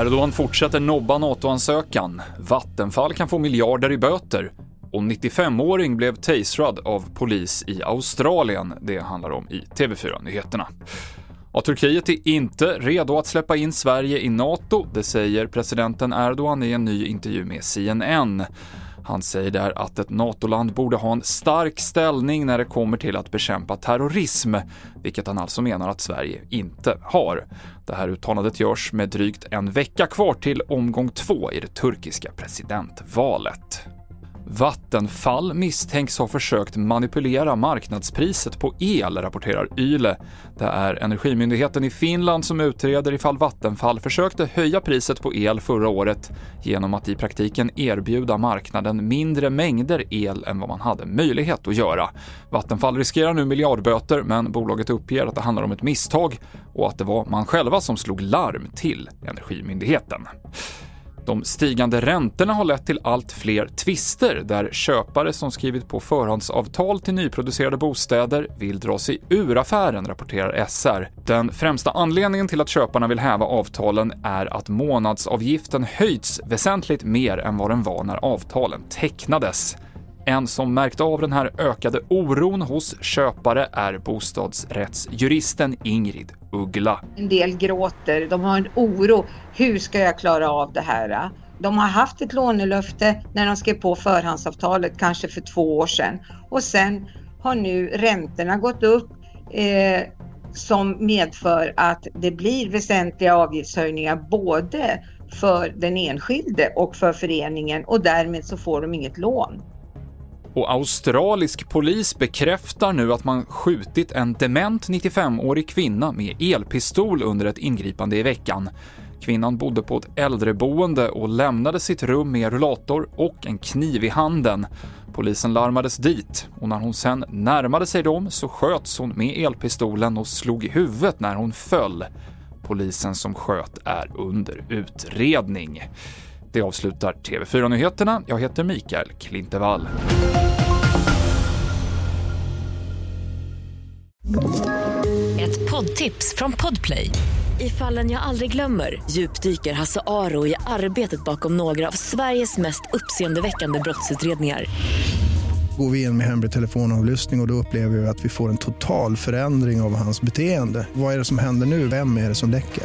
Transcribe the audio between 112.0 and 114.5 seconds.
bekräftar nu att man skjutit en